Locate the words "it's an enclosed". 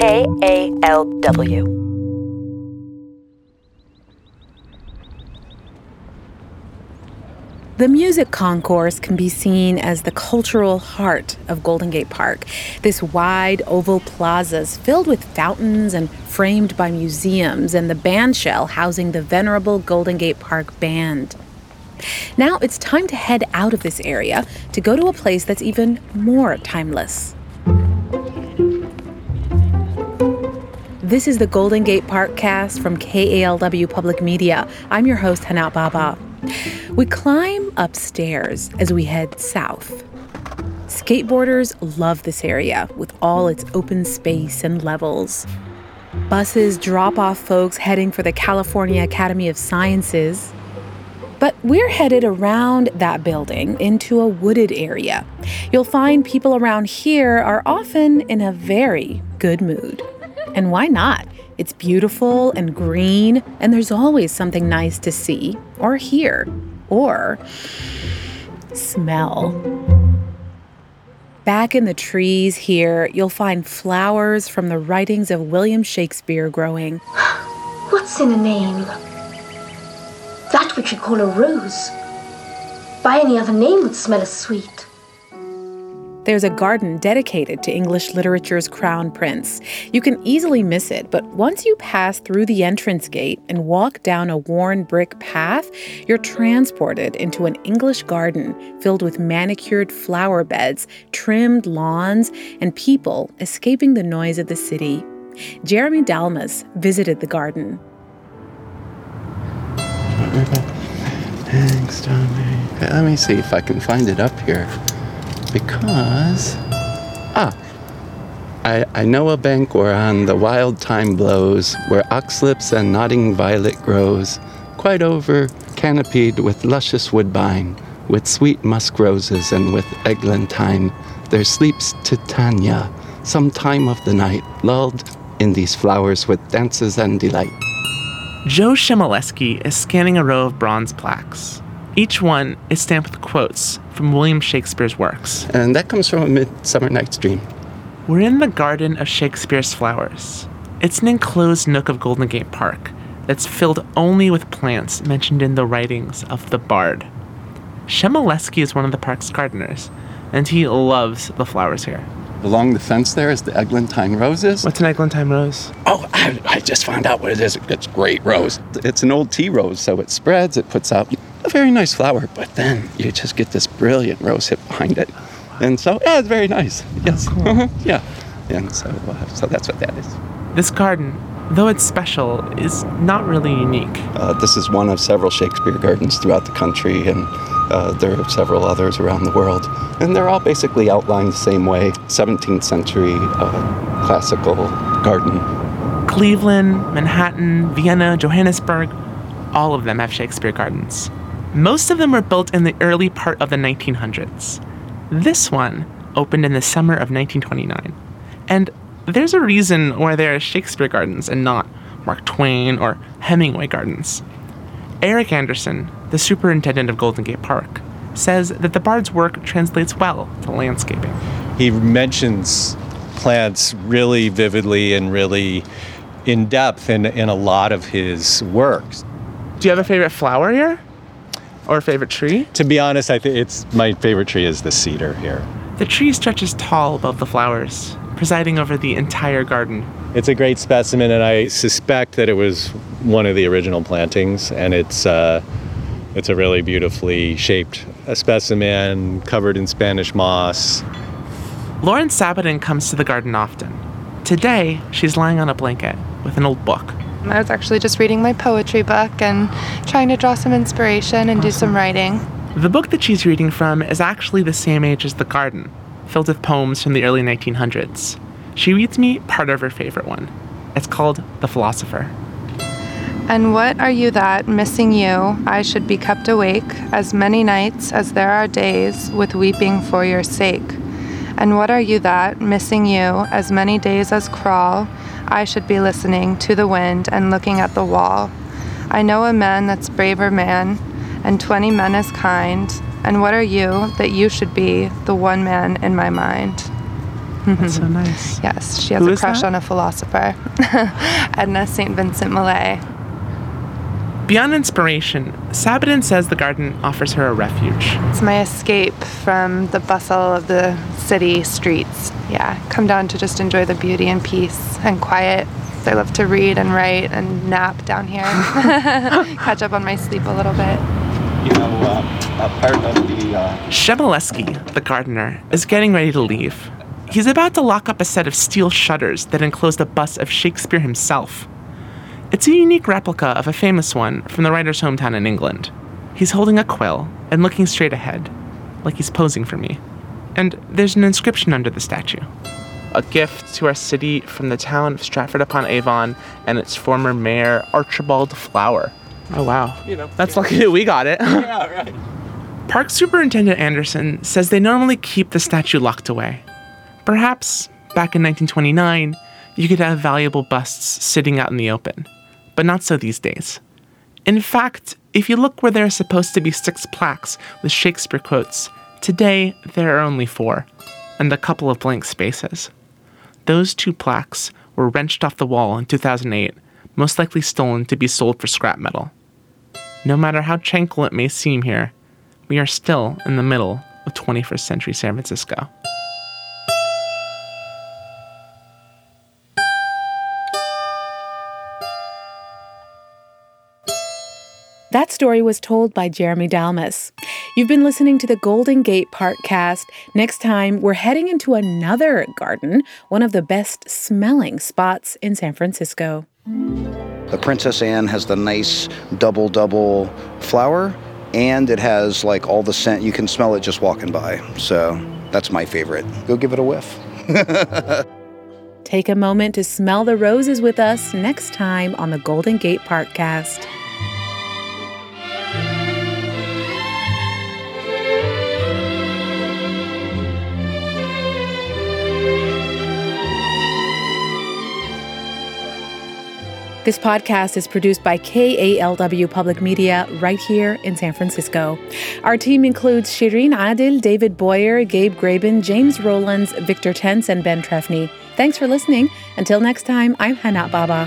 150.80-151.66